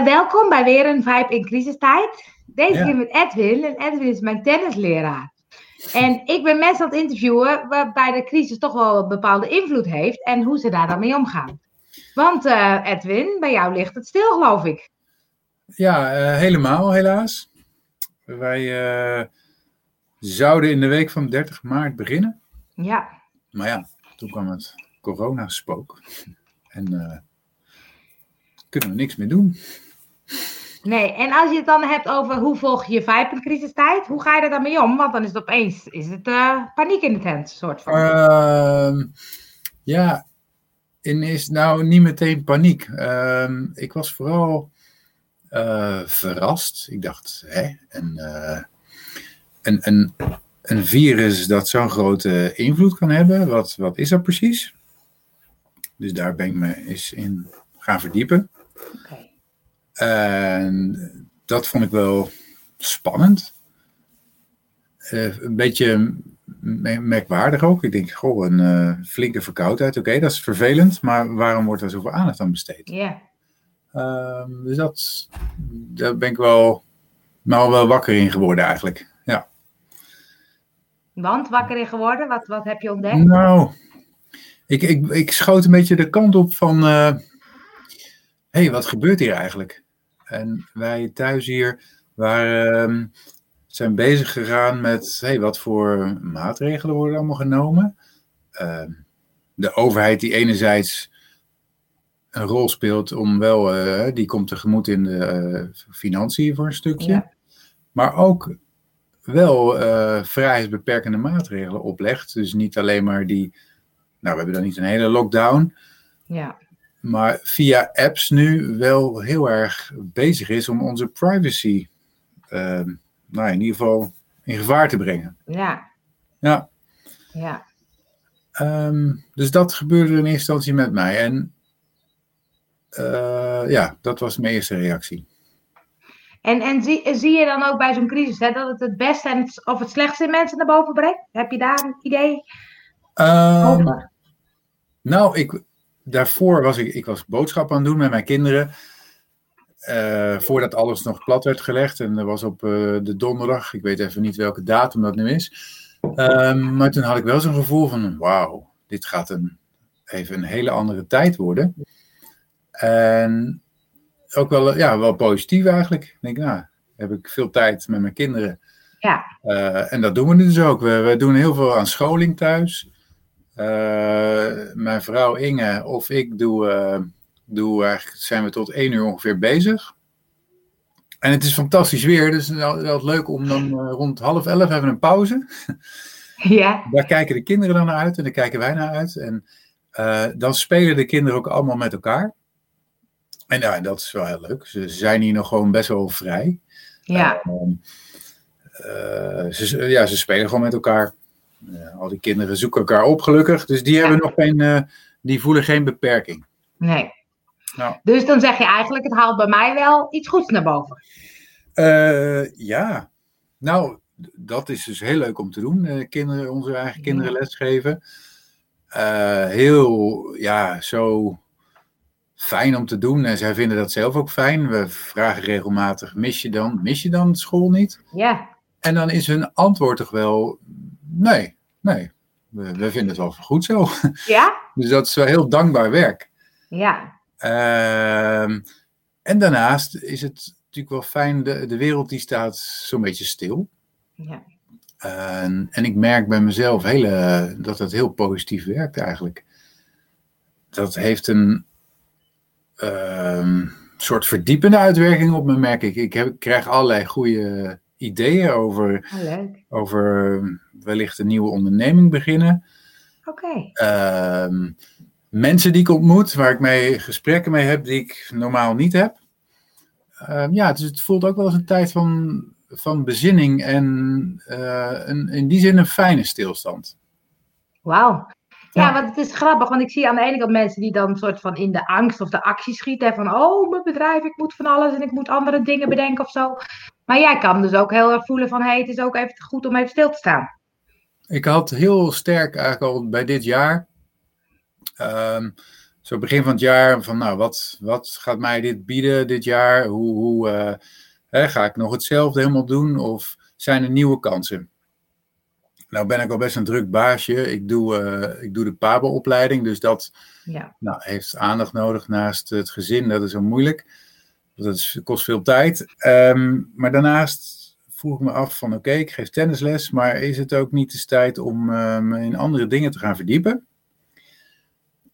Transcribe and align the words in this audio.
Eh, 0.00 0.06
welkom 0.06 0.48
bij 0.48 0.64
weer 0.64 0.86
een 0.86 1.02
Vibe 1.02 1.26
in 1.28 1.44
crisistijd. 1.44 2.24
Deze 2.46 2.84
keer 2.84 2.96
met 2.96 3.14
Edwin. 3.14 3.64
En 3.64 3.76
Edwin 3.76 4.08
is 4.08 4.20
mijn 4.20 4.42
tennisleraar. 4.42 5.32
En 5.92 6.22
ik 6.24 6.42
ben 6.42 6.58
mensen 6.58 6.84
aan 6.84 6.90
het 6.90 7.00
interviewen 7.00 7.68
waarbij 7.68 8.12
de 8.12 8.24
crisis 8.24 8.58
toch 8.58 8.72
wel 8.72 8.98
een 8.98 9.08
bepaalde 9.08 9.48
invloed 9.48 9.86
heeft 9.86 10.24
en 10.24 10.42
hoe 10.42 10.58
ze 10.58 10.70
daar 10.70 10.88
dan 10.88 10.98
mee 10.98 11.16
omgaan. 11.16 11.60
Want 12.14 12.46
uh, 12.46 12.80
Edwin, 12.84 13.36
bij 13.40 13.52
jou 13.52 13.74
ligt 13.74 13.94
het 13.94 14.06
stil, 14.06 14.32
geloof 14.32 14.64
ik. 14.64 14.90
Ja, 15.66 16.18
uh, 16.18 16.36
helemaal 16.36 16.92
helaas. 16.92 17.52
Wij 18.24 19.28
zouden 20.18 20.70
in 20.70 20.80
de 20.80 20.88
week 20.88 21.10
van 21.10 21.26
30 21.26 21.62
maart 21.62 21.96
beginnen. 21.96 22.40
Ja. 22.74 23.08
Maar 23.50 23.66
ja, 23.66 23.88
toen 24.16 24.30
kwam 24.30 24.48
het 24.48 24.74
coronaspook. 25.00 26.02
En 26.68 27.24
kunnen 28.68 28.88
we 28.88 28.94
niks 28.94 29.16
meer 29.16 29.28
doen. 29.28 29.56
Nee, 30.82 31.12
en 31.12 31.32
als 31.32 31.50
je 31.50 31.56
het 31.56 31.66
dan 31.66 31.82
hebt 31.82 32.08
over 32.08 32.36
hoe 32.36 32.56
volg 32.56 32.84
je 32.84 33.02
vibe 33.02 33.28
in 33.32 33.40
crisistijd, 33.40 34.06
hoe 34.06 34.22
ga 34.22 34.36
je 34.36 34.42
er 34.42 34.50
dan 34.50 34.62
mee 34.62 34.82
om? 34.82 34.96
Want 34.96 35.12
dan 35.12 35.22
is 35.22 35.28
het 35.28 35.38
opeens 35.38 35.86
is 35.86 36.08
het, 36.08 36.26
uh, 36.26 36.62
paniek 36.74 37.02
in 37.02 37.12
de 37.12 37.18
tent, 37.18 37.50
soort 37.50 37.82
van. 37.82 37.94
Uh, 37.94 39.04
ja, 39.84 40.26
in 41.00 41.22
is 41.22 41.48
nou 41.48 41.84
niet 41.84 42.02
meteen 42.02 42.44
paniek. 42.44 42.88
Uh, 42.88 43.50
ik 43.74 43.92
was 43.92 44.14
vooral 44.14 44.70
uh, 45.50 46.00
verrast. 46.04 46.88
Ik 46.90 47.02
dacht, 47.02 47.44
hè, 47.46 47.76
een, 47.88 48.12
uh, 48.16 48.62
een, 49.62 49.78
een, 49.82 50.14
een 50.62 50.86
virus 50.86 51.46
dat 51.46 51.68
zo'n 51.68 51.90
grote 51.90 52.54
invloed 52.54 52.98
kan 52.98 53.10
hebben, 53.10 53.48
wat, 53.48 53.76
wat 53.76 53.98
is 53.98 54.08
dat 54.08 54.22
precies? 54.22 54.74
Dus 55.96 56.12
daar 56.12 56.34
ben 56.34 56.46
ik 56.46 56.54
me 56.54 56.76
eens 56.86 57.12
in 57.12 57.50
gaan 57.78 58.00
verdiepen. 58.00 58.50
Okay. 59.04 59.29
En 60.00 61.28
dat 61.44 61.66
vond 61.66 61.84
ik 61.84 61.90
wel 61.90 62.30
spannend. 62.76 63.54
Uh, 65.12 65.38
een 65.38 65.56
beetje 65.56 66.14
merkwaardig 67.00 67.62
ook. 67.62 67.84
Ik 67.84 67.92
denk, 67.92 68.10
goh, 68.10 68.46
een 68.46 68.58
uh, 68.58 69.04
flinke 69.04 69.40
verkoudheid. 69.40 69.96
Oké, 69.96 70.08
okay, 70.08 70.20
dat 70.20 70.30
is 70.30 70.40
vervelend, 70.40 71.02
maar 71.02 71.34
waarom 71.34 71.64
wordt 71.64 71.82
er 71.82 71.90
zoveel 71.90 72.10
aandacht 72.10 72.40
aan 72.40 72.50
besteed? 72.50 72.80
Ja. 72.84 72.94
Yeah. 72.94 73.16
Uh, 73.92 74.64
dus 74.64 74.76
dat, 74.76 75.28
daar 75.70 76.16
ben 76.16 76.30
ik 76.30 76.36
wel, 76.36 76.84
nou 77.42 77.70
wel 77.70 77.86
wakker 77.86 78.14
in 78.14 78.30
geworden 78.30 78.64
eigenlijk. 78.64 79.06
Ja. 79.24 79.48
Want 81.12 81.48
wakker 81.48 81.78
in 81.78 81.86
geworden? 81.86 82.28
Wat, 82.28 82.46
wat 82.46 82.64
heb 82.64 82.80
je 82.80 82.92
ontdekt? 82.92 83.24
Nou, 83.24 83.70
ik, 84.66 84.82
ik, 84.82 85.06
ik 85.06 85.32
schoot 85.32 85.64
een 85.64 85.70
beetje 85.70 85.96
de 85.96 86.10
kant 86.10 86.34
op 86.34 86.54
van, 86.54 86.82
hé, 86.82 87.12
hey, 88.50 88.70
wat 88.70 88.86
gebeurt 88.86 89.18
hier 89.18 89.32
eigenlijk? 89.32 89.82
En 90.30 90.68
wij 90.72 91.10
thuis 91.14 91.46
hier 91.46 91.82
waren, 92.14 93.12
zijn 93.66 93.94
bezig 93.94 94.32
gegaan 94.32 94.80
met 94.80 95.18
hey, 95.20 95.40
wat 95.40 95.58
voor 95.58 96.18
maatregelen 96.22 96.94
worden 96.94 97.16
allemaal 97.16 97.36
genomen. 97.36 97.96
Uh, 98.60 98.82
de 99.54 99.74
overheid 99.74 100.20
die 100.20 100.34
enerzijds 100.34 101.12
een 102.30 102.46
rol 102.46 102.68
speelt 102.68 103.12
om 103.12 103.38
wel, 103.38 103.76
uh, 103.76 104.14
die 104.14 104.26
komt 104.26 104.48
tegemoet 104.48 104.88
in 104.88 105.04
de 105.04 105.72
uh, 105.72 105.82
financiën 105.90 106.54
voor 106.54 106.66
een 106.66 106.72
stukje. 106.72 107.12
Ja. 107.12 107.32
Maar 107.92 108.14
ook 108.14 108.56
wel 109.22 109.82
uh, 109.82 110.22
vrijheidsbeperkende 110.22 111.18
maatregelen 111.18 111.82
oplegt. 111.82 112.34
Dus 112.34 112.54
niet 112.54 112.78
alleen 112.78 113.04
maar 113.04 113.26
die, 113.26 113.54
nou 114.20 114.36
we 114.36 114.42
hebben 114.42 114.52
dan 114.52 114.62
niet 114.62 114.76
een 114.76 114.84
hele 114.84 115.08
lockdown. 115.08 115.74
Ja 116.26 116.56
maar 117.00 117.38
via 117.42 117.90
apps 117.92 118.30
nu 118.30 118.76
wel 118.76 119.20
heel 119.20 119.50
erg 119.50 119.92
bezig 119.96 120.48
is 120.48 120.68
om 120.68 120.82
onze 120.82 121.06
privacy, 121.06 121.88
uh, 122.50 122.80
nou 123.26 123.50
in 123.50 123.60
ieder 123.60 123.76
geval 123.76 124.14
in 124.44 124.56
gevaar 124.56 124.88
te 124.88 124.96
brengen. 124.96 125.36
Ja. 125.46 125.90
Ja. 126.40 126.68
Ja. 127.32 127.64
Um, 128.60 129.24
dus 129.34 129.50
dat 129.50 129.74
gebeurde 129.74 130.10
in 130.10 130.16
eerste 130.16 130.32
instantie 130.32 130.74
met 130.74 130.92
mij. 130.92 131.18
En 131.18 131.54
uh, 132.98 133.62
ja, 133.66 133.96
dat 134.00 134.20
was 134.20 134.38
mijn 134.38 134.54
eerste 134.54 134.76
reactie. 134.76 135.26
En, 136.40 136.60
en 136.60 136.82
zie, 136.82 137.14
zie 137.14 137.38
je 137.38 137.44
dan 137.44 137.62
ook 137.62 137.78
bij 137.78 137.94
zo'n 137.94 138.06
crisis 138.06 138.38
hè, 138.38 138.52
dat 138.52 138.68
het 138.68 138.80
het 138.80 138.96
beste 138.96 139.28
en 139.28 139.38
het, 139.38 139.66
of 139.66 139.78
het 139.78 139.90
slechtste 139.90 140.24
in 140.24 140.30
mensen 140.30 140.58
naar 140.58 140.66
boven 140.66 140.94
brengt? 140.94 141.26
Heb 141.32 141.50
je 141.50 141.58
daar 141.58 141.84
een 141.84 141.96
idee 142.02 142.44
um, 143.14 143.66
over? 143.66 144.10
Nou, 145.02 145.38
ik, 145.38 145.62
daarvoor 146.10 146.62
was 146.62 146.78
ik, 146.78 146.94
ik 146.94 147.06
was 147.06 147.26
boodschappen 147.26 147.76
aan 147.76 147.82
het 147.82 147.90
doen 147.90 148.00
met 148.00 148.10
mijn 148.10 148.24
kinderen. 148.24 148.70
Uh, 149.88 150.38
voordat 150.38 150.74
alles 150.74 151.02
nog 151.02 151.24
plat 151.24 151.44
werd 151.44 151.60
gelegd. 151.60 152.00
En 152.00 152.14
dat 152.14 152.24
was 152.24 152.42
op 152.42 152.62
uh, 152.62 152.98
de 153.02 153.16
donderdag. 153.16 153.74
Ik 153.74 153.82
weet 153.82 154.00
even 154.00 154.22
niet 154.22 154.36
welke 154.36 154.62
datum 154.62 155.02
dat 155.02 155.14
nu 155.14 155.30
is. 155.30 155.52
Um, 156.16 156.76
maar 156.76 156.90
toen 156.90 157.02
had 157.02 157.16
ik 157.16 157.24
wel 157.24 157.40
zo'n 157.40 157.54
gevoel 157.54 157.88
van: 157.88 158.18
wauw, 158.18 158.70
dit 158.86 159.06
gaat 159.06 159.30
een, 159.30 159.58
even 160.04 160.34
een 160.34 160.42
hele 160.42 160.70
andere 160.70 161.06
tijd 161.06 161.36
worden. 161.36 161.74
En 162.70 163.62
ook 164.34 164.50
wel, 164.50 164.76
ja, 164.76 164.98
wel 164.98 165.14
positief 165.14 165.64
eigenlijk. 165.64 166.04
Ik 166.04 166.18
denk, 166.20 166.36
nou, 166.36 166.62
heb 166.96 167.12
ik 167.12 167.28
veel 167.28 167.50
tijd 167.50 167.88
met 167.88 168.00
mijn 168.00 168.12
kinderen. 168.14 168.60
Ja. 168.98 169.38
Uh, 169.42 169.92
en 169.92 170.00
dat 170.00 170.14
doen 170.14 170.28
we 170.28 170.34
nu 170.34 170.44
dus 170.44 170.60
ook. 170.60 170.80
We, 170.80 171.00
we 171.00 171.16
doen 171.16 171.34
heel 171.34 171.54
veel 171.54 171.76
aan 171.76 171.86
scholing 171.86 172.36
thuis. 172.36 172.90
Uh, 173.60 174.74
mijn 174.74 175.02
vrouw 175.02 175.34
Inge 175.34 175.84
of 175.84 176.10
ik 176.10 176.38
doe, 176.38 177.10
doe 177.44 177.84
eigenlijk, 177.84 178.16
zijn 178.16 178.44
we 178.44 178.50
tot 178.50 178.70
één 178.72 178.92
uur 178.92 179.04
ongeveer 179.04 179.38
bezig. 179.38 179.94
En 181.18 181.30
het 181.30 181.44
is 181.44 181.54
fantastisch 181.54 182.04
weer, 182.04 182.30
dus 182.30 182.48
het 182.48 182.56
is 182.56 182.82
wel 182.82 183.04
leuk 183.04 183.28
om 183.28 183.48
dan 183.48 183.64
uh, 183.64 183.90
rond 183.90 184.18
half 184.18 184.46
elf 184.46 184.68
we 184.68 184.74
een 184.74 184.98
pauze. 184.98 185.46
Ja. 186.42 186.84
Daar 186.90 187.06
kijken 187.06 187.34
de 187.34 187.42
kinderen 187.42 187.74
dan 187.74 187.86
naar 187.86 187.96
uit 187.96 188.18
en 188.18 188.24
daar 188.24 188.32
kijken 188.32 188.58
wij 188.58 188.74
naar 188.74 188.94
uit. 188.94 189.16
En 189.16 189.44
dan 190.38 190.54
spelen 190.54 190.96
de 190.96 191.04
kinderen 191.04 191.38
ook 191.38 191.46
allemaal 191.46 191.76
met 191.76 191.92
elkaar. 191.92 192.34
En 193.46 193.60
ja, 193.60 193.80
dat 193.80 194.00
is 194.00 194.12
wel 194.12 194.26
heel 194.26 194.40
leuk. 194.40 194.66
Ze 194.66 194.88
zijn 194.88 195.22
hier 195.22 195.32
nog 195.32 195.48
gewoon 195.48 195.70
best 195.70 195.88
wel 195.88 196.08
vrij. 196.08 196.60
Ja. 197.02 197.42
ze, 199.50 199.84
ja, 199.88 200.06
ze 200.06 200.16
spelen 200.16 200.48
gewoon 200.48 200.64
met 200.64 200.72
elkaar. 200.72 201.14
Uh, 201.68 202.00
al 202.00 202.08
die 202.08 202.20
kinderen 202.20 202.56
zoeken 202.56 202.80
elkaar 202.80 203.04
op, 203.04 203.22
gelukkig. 203.22 203.64
Dus 203.64 203.82
die, 203.82 203.94
ja. 203.94 204.00
hebben 204.00 204.18
nog 204.18 204.32
geen, 204.34 204.60
uh, 204.60 204.80
die 205.20 205.40
voelen 205.40 205.64
geen 205.64 205.84
beperking. 205.84 206.46
Nee. 206.76 207.12
Nou. 207.76 207.96
Dus 208.02 208.26
dan 208.26 208.40
zeg 208.40 208.58
je 208.58 208.64
eigenlijk, 208.64 209.04
het 209.04 209.14
haalt 209.14 209.36
bij 209.36 209.46
mij 209.46 209.74
wel 209.74 210.06
iets 210.10 210.28
goeds 210.28 210.48
naar 210.48 210.62
boven. 210.62 211.02
Uh, 211.74 212.56
ja. 212.56 213.10
Nou, 213.58 213.98
dat 214.34 214.68
is 214.68 214.84
dus 214.84 215.00
heel 215.00 215.18
leuk 215.18 215.38
om 215.38 215.50
te 215.50 215.60
doen. 215.60 216.08
kinderen, 216.08 216.52
onze 216.52 216.74
eigen 216.74 217.02
kinderen 217.02 217.32
lesgeven. 217.32 218.02
heel, 219.48 220.34
ja, 220.34 220.80
zo 220.80 221.38
fijn 222.40 222.76
om 222.76 222.86
te 222.86 222.98
doen. 222.98 223.24
En 223.24 223.38
zij 223.38 223.54
vinden 223.54 223.76
dat 223.76 223.92
zelf 223.92 224.14
ook 224.14 224.30
fijn. 224.30 224.68
We 224.68 224.88
vragen 224.88 225.42
regelmatig, 225.42 226.14
mis 226.14 226.42
je 226.42 226.50
dan, 226.50 226.80
mis 226.82 227.02
je 227.02 227.10
dan 227.10 227.34
school 227.34 227.70
niet? 227.70 228.00
Ja. 228.12 228.48
En 228.80 228.94
dan 228.94 229.10
is 229.10 229.26
hun 229.26 229.52
antwoord 229.52 229.96
toch 229.96 230.10
wel, 230.10 230.58
nee, 231.12 231.56
nee, 231.80 232.10
we, 232.48 232.72
we 232.72 232.90
vinden 232.90 233.08
het 233.08 233.16
wel 233.16 233.32
goed 233.32 233.64
zo. 233.64 233.88
Ja? 234.26 234.56
dus 234.74 234.88
dat 234.88 235.06
is 235.06 235.14
wel 235.14 235.26
heel 235.26 235.48
dankbaar 235.48 235.90
werk. 235.90 236.30
Ja. 236.68 237.18
Uh, 237.38 238.58
en 239.22 239.38
daarnaast 239.38 239.96
is 239.96 240.22
het 240.22 240.54
natuurlijk 240.64 240.90
wel 240.90 241.02
fijn, 241.02 241.42
de, 241.42 241.66
de 241.66 241.76
wereld 241.76 242.08
die 242.08 242.18
staat 242.18 242.56
zo'n 242.56 243.00
beetje 243.00 243.24
stil. 243.24 243.68
Ja. 244.14 244.42
En, 244.98 245.68
en 245.70 245.84
ik 245.84 245.94
merk 245.94 246.28
bij 246.28 246.40
mezelf 246.40 246.82
hele, 246.82 247.56
dat 247.58 247.78
het 247.78 247.92
heel 247.92 248.08
positief 248.08 248.64
werkt 248.64 248.96
eigenlijk. 248.96 249.44
Dat 250.70 250.94
heeft 250.94 251.26
een 251.26 251.64
uh, 252.76 253.66
soort 253.96 254.26
verdiepende 254.26 254.78
uitwerking 254.78 255.32
op 255.32 255.44
me, 255.44 255.56
merk 255.56 255.82
ik. 255.82 255.94
Ik, 255.94 256.12
heb, 256.12 256.26
ik 256.26 256.38
krijg 256.38 256.68
allerlei 256.68 257.04
goede 257.04 257.78
ideeën 258.00 258.50
over, 258.50 259.10
oh, 259.14 259.44
over 259.68 260.42
wellicht 260.82 261.18
een 261.18 261.26
nieuwe 261.26 261.50
onderneming 261.50 262.10
beginnen. 262.10 262.64
Oké. 263.24 263.46
Okay. 263.46 264.48
Uh, 264.48 264.70
mensen 265.28 265.72
die 265.72 265.80
ik 265.80 265.88
ontmoet, 265.88 266.34
waar 266.34 266.52
ik 266.52 266.60
mee 266.60 266.98
gesprekken 266.98 267.52
mee 267.52 267.66
heb 267.66 267.84
die 267.84 268.00
ik 268.00 268.30
normaal 268.34 268.74
niet 268.74 268.92
heb. 268.92 269.18
Uh, 270.28 270.46
ja, 270.50 270.72
dus 270.72 270.82
het 270.82 271.00
voelt 271.00 271.24
ook 271.24 271.36
wel 271.36 271.44
als 271.44 271.54
een 271.54 271.64
tijd 271.64 271.92
van, 271.92 272.44
van 272.68 273.04
bezinning 273.04 273.62
en 273.62 274.42
uh, 274.48 275.00
een, 275.04 275.28
in 275.28 275.48
die 275.48 275.60
zin 275.60 275.76
een 275.76 275.86
fijne 275.86 276.24
stilstand. 276.24 276.98
Wauw. 277.82 278.26
Ja, 278.72 278.92
want 278.92 279.08
het 279.08 279.26
is 279.26 279.34
grappig, 279.34 279.68
want 279.68 279.82
ik 279.82 279.90
zie 279.90 280.08
aan 280.08 280.14
de 280.14 280.20
ene 280.22 280.38
kant 280.38 280.50
mensen 280.50 280.82
die 280.82 280.92
dan 280.92 281.16
soort 281.16 281.40
van 281.40 281.56
in 281.56 281.72
de 281.72 281.86
angst 281.86 282.20
of 282.20 282.28
de 282.28 282.42
actie 282.42 282.74
schieten. 282.74 283.14
Van, 283.14 283.34
oh, 283.34 283.70
mijn 283.70 283.82
bedrijf, 283.82 284.24
ik 284.24 284.36
moet 284.36 284.54
van 284.54 284.66
alles 284.66 284.94
en 284.94 285.02
ik 285.02 285.10
moet 285.10 285.28
andere 285.28 285.62
dingen 285.62 285.88
bedenken 285.88 286.24
of 286.24 286.30
zo. 286.30 286.56
Maar 287.04 287.18
jij 287.18 287.38
kan 287.38 287.62
dus 287.62 287.74
ook 287.74 287.90
heel 287.90 288.12
erg 288.12 288.24
voelen 288.24 288.48
van, 288.48 288.62
hé, 288.62 288.68
hey, 288.68 288.78
het 288.78 288.88
is 288.88 289.00
ook 289.00 289.16
even 289.16 289.42
goed 289.42 289.66
om 289.66 289.76
even 289.76 289.88
stil 289.88 290.10
te 290.10 290.16
staan. 290.16 290.48
Ik 291.26 291.44
had 291.44 291.70
heel 291.70 292.12
sterk 292.12 292.56
eigenlijk 292.56 292.92
al 292.92 293.08
bij 293.08 293.24
dit 293.24 293.44
jaar, 293.44 293.88
um, 295.00 295.54
zo 296.00 296.18
begin 296.18 296.42
van 296.42 296.52
het 296.52 296.60
jaar, 296.60 297.02
van 297.02 297.18
nou, 297.18 297.36
wat, 297.36 297.76
wat 297.80 298.08
gaat 298.20 298.38
mij 298.38 298.60
dit 298.60 298.86
bieden 298.86 299.26
dit 299.26 299.44
jaar? 299.44 299.86
Hoe, 299.86 300.14
hoe 300.14 300.50
eh, 300.50 300.74
hè, 301.28 301.48
ga 301.48 301.64
ik 301.64 301.76
nog 301.76 301.92
hetzelfde 301.92 302.40
helemaal 302.40 302.66
doen? 302.66 302.98
Of 302.98 303.36
zijn 303.56 303.82
er 303.82 303.90
nieuwe 303.90 304.20
kansen? 304.20 304.70
Nou 305.90 306.06
ben 306.06 306.20
ik 306.20 306.30
al 306.30 306.36
best 306.36 306.56
een 306.56 306.64
druk 306.64 306.90
baasje. 306.90 307.52
Ik 307.52 307.68
doe, 307.68 308.02
uh, 308.02 308.42
ik 308.42 308.54
doe 308.54 308.64
de 308.64 308.72
PABO-opleiding, 308.72 309.64
dus 309.64 309.80
dat 309.80 310.12
ja. 310.44 310.76
nou, 310.78 310.96
heeft 311.00 311.36
aandacht 311.36 311.72
nodig 311.72 312.08
naast 312.08 312.50
het 312.50 312.70
gezin. 312.70 313.08
Dat 313.08 313.22
is 313.22 313.30
zo 313.30 313.40
moeilijk. 313.40 313.86
Dat 314.54 314.74
is, 314.74 315.00
kost 315.04 315.24
veel 315.24 315.42
tijd. 315.42 315.94
Um, 316.06 316.72
maar 316.76 316.92
daarnaast 316.92 317.60
vroeg 317.88 318.20
ik 318.20 318.26
me 318.26 318.32
af 318.32 318.58
van 318.58 318.74
oké, 318.74 318.90
ik 318.90 319.10
geef 319.10 319.28
tennisles, 319.28 319.90
maar 319.90 320.16
is 320.16 320.38
het 320.38 320.54
ook 320.54 320.72
niet 320.72 320.92
de 320.92 321.04
tijd 321.04 321.38
om 321.38 321.70
uh, 321.70 321.98
me 321.98 322.20
in 322.20 322.36
andere 322.36 322.66
dingen 322.66 322.90
te 322.90 322.98
gaan 322.98 323.16
verdiepen? 323.16 323.66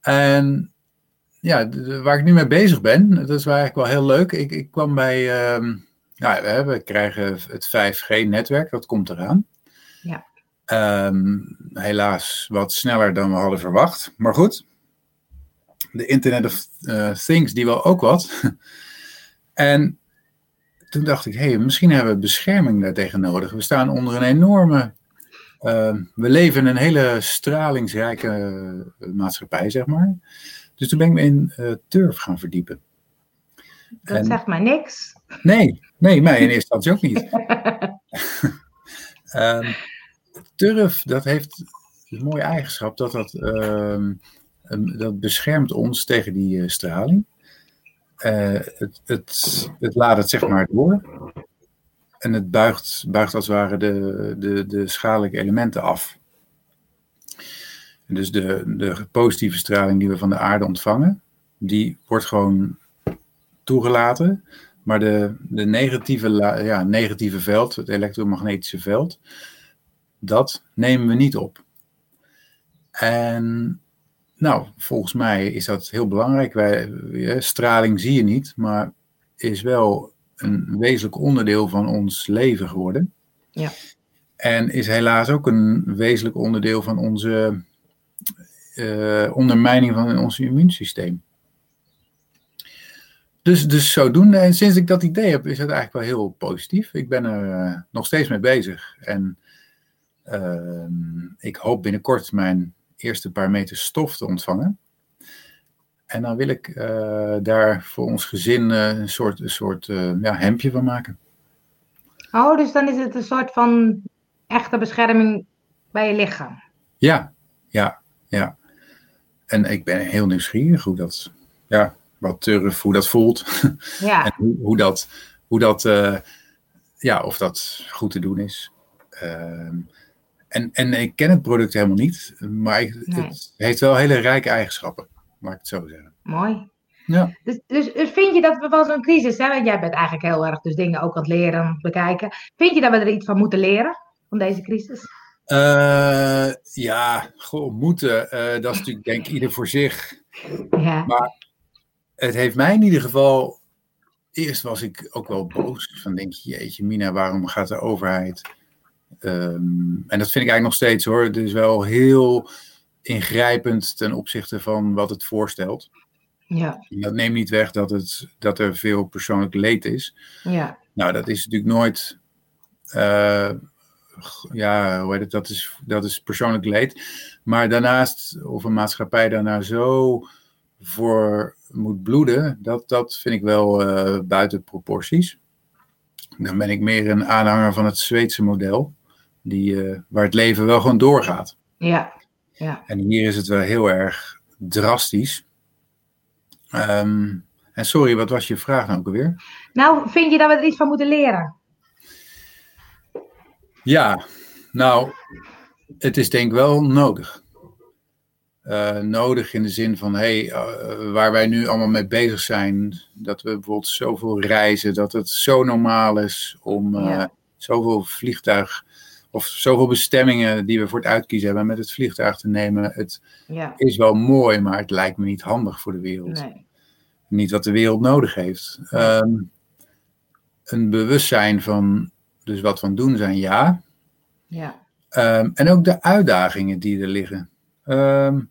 En 0.01 0.73
ja, 1.41 1.69
waar 2.03 2.19
ik 2.19 2.25
nu 2.25 2.33
mee 2.33 2.47
bezig 2.47 2.81
ben, 2.81 3.11
dat 3.11 3.31
is 3.31 3.47
eigenlijk 3.47 3.77
wel 3.77 3.87
heel 3.87 4.07
leuk. 4.07 4.33
Ik, 4.33 4.51
ik 4.51 4.71
kwam 4.71 4.95
bij, 4.95 5.23
uh, 5.23 5.75
ja, 6.15 6.41
we, 6.43 6.49
hebben, 6.49 6.75
we 6.75 6.83
krijgen 6.83 7.39
het 7.49 7.69
5G-netwerk, 7.69 8.71
dat 8.71 8.87
komt 8.87 9.11
eraan. 9.11 9.47
Ja. 10.03 10.27
Um, 10.73 11.57
helaas 11.73 12.47
wat 12.53 12.73
sneller 12.73 13.13
dan 13.13 13.31
we 13.31 13.37
hadden 13.37 13.59
verwacht, 13.59 14.13
maar 14.17 14.35
goed. 14.35 14.67
De 15.93 16.07
Internet 16.07 16.45
of 16.45 16.69
uh, 16.81 17.11
Things, 17.11 17.53
die 17.53 17.65
wel 17.65 17.85
ook 17.85 18.01
wat. 18.01 18.43
en 19.55 19.99
toen 20.89 21.05
dacht 21.05 21.27
ik, 21.27 21.35
hé, 21.35 21.49
hey, 21.49 21.59
misschien 21.59 21.91
hebben 21.91 22.15
we 22.15 22.21
bescherming 22.21 22.83
daartegen 22.83 23.21
nodig. 23.21 23.53
We 23.53 23.61
staan 23.61 23.89
onder 23.89 24.17
een 24.17 24.23
enorme. 24.23 24.95
Uh, 25.61 25.95
we 26.15 26.29
leven 26.29 26.61
in 26.61 26.67
een 26.67 26.77
hele 26.77 27.17
stralingsrijke 27.21 28.29
uh, 28.99 29.13
maatschappij, 29.13 29.71
zeg 29.71 29.87
maar. 29.87 30.15
Dus 30.75 30.89
toen 30.89 30.99
ben 30.99 31.07
ik 31.07 31.13
me 31.13 31.21
in 31.21 31.53
uh, 31.57 31.73
turf 31.89 32.19
gaan 32.19 32.39
verdiepen. 32.39 32.81
Dat 34.03 34.17
en, 34.17 34.25
zegt 34.25 34.47
mij 34.47 34.61
niks. 34.61 35.13
Nee, 35.43 35.81
nee, 35.99 36.23
mij 36.23 36.41
in 36.41 36.49
eerste 36.49 36.75
instantie 36.75 36.93
ook 36.93 37.01
niet. 37.01 37.33
um, 39.35 39.75
turf, 40.57 41.03
dat 41.03 41.25
heeft 41.25 41.65
een 42.09 42.25
mooie 42.25 42.43
eigenschap 42.43 42.97
dat 42.97 43.13
dat, 43.13 43.35
um, 43.35 44.21
dat 44.97 45.21
beschermt 45.21 45.73
ons 45.73 46.05
tegen 46.05 46.33
die 46.33 46.69
straling. 46.69 47.25
Uh, 48.25 48.53
het, 48.53 49.01
het, 49.05 49.71
het 49.79 49.95
laat 49.95 50.17
het 50.17 50.31
zeg 50.31 50.49
maar 50.49 50.69
door. 50.71 51.03
En 52.19 52.33
het 52.33 52.51
buigt, 52.51 53.05
buigt 53.09 53.35
als 53.35 53.47
het 53.47 53.57
ware 53.57 53.77
de, 53.77 54.35
de, 54.39 54.67
de 54.67 54.89
schadelijke 54.89 55.39
elementen 55.39 55.83
af. 55.83 56.19
Dus 58.07 58.31
de, 58.31 58.63
de 58.67 59.07
positieve 59.11 59.59
straling 59.59 59.99
die 59.99 60.09
we 60.09 60.19
van 60.19 60.29
de 60.29 60.39
aarde 60.39 60.65
ontvangen, 60.65 61.23
die 61.59 61.97
wordt 62.07 62.25
gewoon 62.25 62.79
toegelaten. 63.65 64.45
Maar 64.83 64.99
de, 64.99 65.35
de 65.41 65.65
negatieve, 65.65 66.29
ja, 66.65 66.83
negatieve 66.83 67.41
veld, 67.41 67.77
het 67.77 67.89
elektromagnetische 67.89 68.79
veld, 68.79 69.19
dat 70.19 70.63
nemen 70.75 71.07
we 71.07 71.15
niet 71.15 71.37
op. 71.37 71.65
En 72.91 73.81
nou, 74.37 74.67
volgens 74.77 75.13
mij 75.13 75.53
is 75.53 75.65
dat 75.65 75.91
heel 75.91 76.09
belangrijk. 76.09 76.53
Wij, 76.53 76.91
straling 77.41 78.01
zie 78.01 78.13
je 78.13 78.23
niet, 78.23 78.53
maar 78.57 78.93
is 79.37 79.63
wel 79.63 80.13
een 80.37 80.79
wezenlijk 80.79 81.19
onderdeel 81.19 81.69
van 81.69 81.89
ons 81.89 82.27
leven 82.27 82.69
geworden. 82.69 83.13
Ja. 83.51 83.71
En 84.37 84.71
is 84.71 84.87
helaas 84.87 85.29
ook 85.29 85.47
een 85.47 85.97
wezenlijk 85.97 86.37
onderdeel 86.37 86.83
van 86.83 86.99
onze 86.99 87.61
uh, 88.75 89.37
ondermijning 89.37 89.95
van 89.95 90.19
ons 90.19 90.39
immuunsysteem. 90.39 91.23
Dus, 93.43 93.69
dus 93.69 93.93
zodoende, 93.93 94.39
en 94.39 94.55
sinds 94.55 94.77
ik 94.77 94.87
dat 94.87 95.03
idee 95.03 95.31
heb, 95.31 95.47
is 95.47 95.59
het 95.59 95.71
eigenlijk 95.71 95.93
wel 95.93 96.17
heel 96.17 96.35
positief. 96.39 96.95
Ik 96.95 97.09
ben 97.09 97.25
er 97.25 97.67
uh, 97.67 97.81
nog 97.91 98.07
steeds 98.07 98.29
mee 98.29 98.39
bezig. 98.39 98.97
En 99.01 99.39
ik 101.39 101.57
hoop 101.57 101.83
binnenkort 101.83 102.33
mijn 102.33 102.75
eerste 102.97 103.33
paar 103.33 103.51
meter 103.51 103.77
stof 103.77 104.17
te 104.17 104.27
ontvangen. 104.27 104.79
En 106.07 106.23
dan 106.23 106.37
wil 106.37 106.49
ik 106.49 106.69
uh, 106.69 107.37
daar 107.43 107.83
voor 107.83 108.07
ons 108.07 108.25
gezin 108.25 108.71
uh, 108.71 108.89
een 108.89 109.09
soort, 109.09 109.41
een 109.41 109.51
soort 109.51 109.89
uh, 109.89 110.13
ja, 110.23 110.35
hemdje 110.35 110.71
van 110.71 110.85
maken. 110.85 111.19
Oh, 112.31 112.57
dus 112.57 112.73
dan 112.73 112.89
is 112.89 112.97
het 112.97 113.15
een 113.15 113.23
soort 113.23 113.53
van 113.53 114.01
echte 114.47 114.79
bescherming 114.79 115.47
bij 115.91 116.11
je 116.11 116.17
lichaam. 116.17 116.63
Ja, 116.97 117.33
ja, 117.69 118.01
ja. 118.27 118.57
En 119.47 119.65
ik 119.65 119.85
ben 119.85 119.99
heel 119.99 120.27
nieuwsgierig 120.27 120.85
hoe 120.85 120.97
dat, 120.97 121.31
ja, 121.67 121.95
wat 122.19 122.41
turf, 122.41 122.83
hoe 122.83 122.93
dat 122.93 123.09
voelt. 123.09 123.45
Ja. 123.99 124.25
en 124.27 124.33
hoe, 124.37 124.57
hoe 124.63 124.77
dat, 124.77 125.09
hoe 125.47 125.59
dat 125.59 125.83
ja, 126.97 127.23
of 127.23 127.39
dat 127.39 127.87
goed 127.91 128.11
te 128.11 128.19
doen 128.19 128.39
is. 128.39 128.73
En, 130.57 130.71
en 130.73 130.93
ik 130.93 131.17
ken 131.17 131.31
het 131.31 131.43
product 131.43 131.73
helemaal 131.73 131.97
niet, 131.97 132.35
maar 132.39 132.81
het 132.81 133.53
heeft 133.57 133.81
wel 133.81 133.97
hele 133.97 134.15
rijke 134.15 134.51
eigenschappen, 134.51 135.09
mag 135.39 135.53
ik 135.53 135.59
het 135.59 135.69
zo 135.69 135.87
zeggen. 135.87 136.13
Mooi. 136.23 136.71
Ja. 137.07 137.37
Dus, 137.45 137.61
dus, 137.67 137.93
dus 137.93 138.11
vind 138.11 138.35
je 138.35 138.41
dat 138.41 138.59
we 138.59 138.69
van 138.69 138.85
zo'n 138.85 139.03
crisis, 139.03 139.39
hè, 139.39 139.47
jij 139.47 139.81
bent 139.81 139.93
eigenlijk 139.93 140.25
heel 140.25 140.47
erg 140.47 140.61
dus 140.61 140.75
dingen 140.75 141.01
ook 141.01 141.17
aan 141.17 141.23
het 141.23 141.33
leren, 141.33 141.61
aan 141.61 141.73
het 141.73 141.83
bekijken. 141.83 142.29
Vind 142.57 142.75
je 142.75 142.81
dat 142.81 142.91
we 142.91 142.97
er 142.97 143.09
iets 143.09 143.25
van 143.25 143.39
moeten 143.39 143.59
leren, 143.59 143.97
van 144.29 144.39
deze 144.39 144.63
crisis? 144.63 145.01
Uh, 145.47 146.53
ja, 146.73 147.33
goh, 147.37 147.73
moeten. 147.73 148.29
Uh, 148.31 148.63
dat 148.63 148.73
is 148.73 148.79
natuurlijk 148.79 149.05
denk 149.05 149.27
ik 149.27 149.33
ieder 149.33 149.53
voor 149.53 149.69
zich. 149.69 150.15
Ja. 150.71 151.05
Maar 151.05 151.37
het 152.17 152.35
heeft 152.35 152.57
mij 152.57 152.75
in 152.75 152.83
ieder 152.83 153.01
geval... 153.01 153.59
Eerst 154.33 154.63
was 154.63 154.83
ik 154.83 155.09
ook 155.11 155.29
wel 155.29 155.47
boos. 155.47 156.01
Van 156.03 156.15
denk 156.15 156.33
je, 156.33 156.51
jeetje 156.51 156.85
Mina, 156.85 157.13
waarom 157.13 157.47
gaat 157.47 157.69
de 157.69 157.81
overheid 157.81 158.43
Um, 159.21 160.05
en 160.07 160.19
dat 160.19 160.31
vind 160.31 160.45
ik 160.45 160.51
eigenlijk 160.51 160.63
nog 160.63 160.75
steeds 160.75 161.05
hoor. 161.05 161.25
Het 161.25 161.37
is 161.37 161.53
wel 161.53 161.83
heel 161.83 162.51
ingrijpend 163.03 163.97
ten 163.97 164.13
opzichte 164.13 164.61
van 164.61 164.95
wat 164.95 165.11
het 165.11 165.25
voorstelt. 165.25 165.91
Ja. 166.47 166.87
dat 166.89 167.13
neemt 167.13 167.35
niet 167.35 167.49
weg 167.49 167.71
dat, 167.71 167.91
het, 167.91 168.29
dat 168.39 168.59
er 168.59 168.77
veel 168.77 169.05
persoonlijk 169.05 169.55
leed 169.55 169.85
is. 169.85 170.17
Ja. 170.43 170.79
Nou, 170.93 171.13
dat 171.13 171.29
is 171.29 171.45
natuurlijk 171.45 171.73
nooit. 171.73 172.19
Uh, 172.95 173.51
ja, 174.53 175.03
hoe 175.03 175.13
heet 175.13 175.21
het? 175.21 175.31
Dat 175.31 175.49
is, 175.49 175.79
dat 175.85 176.05
is 176.05 176.21
persoonlijk 176.21 176.65
leed. 176.65 177.03
Maar 177.43 177.69
daarnaast, 177.69 178.45
of 178.45 178.65
een 178.65 178.73
maatschappij 178.73 179.29
daarna 179.29 179.61
zo 179.61 180.21
voor 180.81 181.57
moet 181.71 182.03
bloeden, 182.03 182.59
dat, 182.63 182.89
dat 182.89 183.17
vind 183.17 183.35
ik 183.35 183.43
wel 183.43 183.83
uh, 183.83 184.21
buiten 184.21 184.65
proporties. 184.65 185.39
Dan 186.39 186.59
ben 186.59 186.71
ik 186.71 186.81
meer 186.81 187.11
een 187.11 187.27
aanhanger 187.27 187.73
van 187.73 187.85
het 187.85 187.99
Zweedse 187.99 188.43
model 188.43 188.95
die, 189.43 189.73
uh, 189.73 189.99
waar 190.09 190.25
het 190.25 190.35
leven 190.35 190.67
wel 190.67 190.81
gewoon 190.81 190.99
doorgaat. 190.99 191.57
Ja. 191.79 192.13
ja. 192.53 192.83
En 192.87 192.99
hier 192.99 193.29
is 193.29 193.37
het 193.37 193.47
wel 193.47 193.61
heel 193.61 193.91
erg 193.91 194.41
drastisch. 194.59 195.47
Um, 196.75 197.47
en 197.73 197.87
sorry, 197.87 198.17
wat 198.17 198.31
was 198.31 198.49
je 198.49 198.57
vraag 198.57 198.87
nou 198.87 198.99
ook 198.99 199.07
alweer? 199.07 199.43
Nou, 199.73 200.11
vind 200.11 200.33
je 200.33 200.39
dat 200.39 200.49
we 200.49 200.57
er 200.57 200.65
iets 200.65 200.77
van 200.77 200.89
moeten 200.89 201.09
leren? 201.09 201.57
Ja, 203.83 204.25
nou, 204.73 205.13
het 205.99 206.17
is 206.17 206.31
denk 206.31 206.47
ik 206.47 206.53
wel 206.53 206.83
nodig. 206.83 207.43
Uh, 208.69 208.99
nodig 208.99 209.55
in 209.55 209.63
de 209.63 209.69
zin 209.69 209.97
van, 209.97 210.15
hey, 210.15 210.45
uh, 210.45 211.13
waar 211.13 211.33
wij 211.33 211.47
nu 211.47 211.67
allemaal 211.67 211.89
mee 211.89 212.07
bezig 212.07 212.41
zijn, 212.41 213.01
dat 213.15 213.43
we 213.43 213.53
bijvoorbeeld 213.53 213.87
zoveel 213.87 214.41
reizen, 214.41 214.95
dat 214.95 215.13
het 215.13 215.29
zo 215.29 215.65
normaal 215.65 216.19
is 216.19 216.57
om 216.63 216.95
uh, 216.95 217.05
ja. 217.05 217.31
zoveel 217.57 218.05
vliegtuig 218.05 218.85
of 219.31 219.47
zoveel 219.47 219.87
bestemmingen 219.87 220.67
die 220.67 220.81
we 220.81 220.89
voor 220.89 220.99
het 220.99 221.09
uitkiezen 221.09 221.47
hebben 221.47 221.67
met 221.67 221.79
het 221.79 221.93
vliegtuig 221.93 222.37
te 222.37 222.49
nemen. 222.49 222.93
Het 222.95 223.21
ja. 223.47 223.75
is 223.77 223.97
wel 223.97 224.15
mooi, 224.15 224.61
maar 224.61 224.79
het 224.79 224.91
lijkt 224.91 225.17
me 225.17 225.25
niet 225.25 225.43
handig 225.43 225.81
voor 225.81 225.93
de 225.93 226.01
wereld. 226.01 226.41
Nee. 226.41 226.67
Niet 227.29 227.51
wat 227.51 227.65
de 227.65 227.71
wereld 227.73 228.01
nodig 228.01 228.35
heeft. 228.35 228.79
Um, 228.91 229.51
een 230.65 230.91
bewustzijn 230.91 231.63
van 231.63 232.11
dus 232.45 232.61
wat 232.61 232.81
we 232.81 232.95
doen 232.95 233.17
zijn, 233.17 233.37
ja. 233.37 233.83
ja. 234.47 234.87
Um, 235.11 235.51
en 235.55 235.69
ook 235.69 235.85
de 235.85 236.03
uitdagingen 236.03 236.79
die 236.79 237.01
er 237.01 237.09
liggen. 237.09 237.51
Um, 237.85 238.51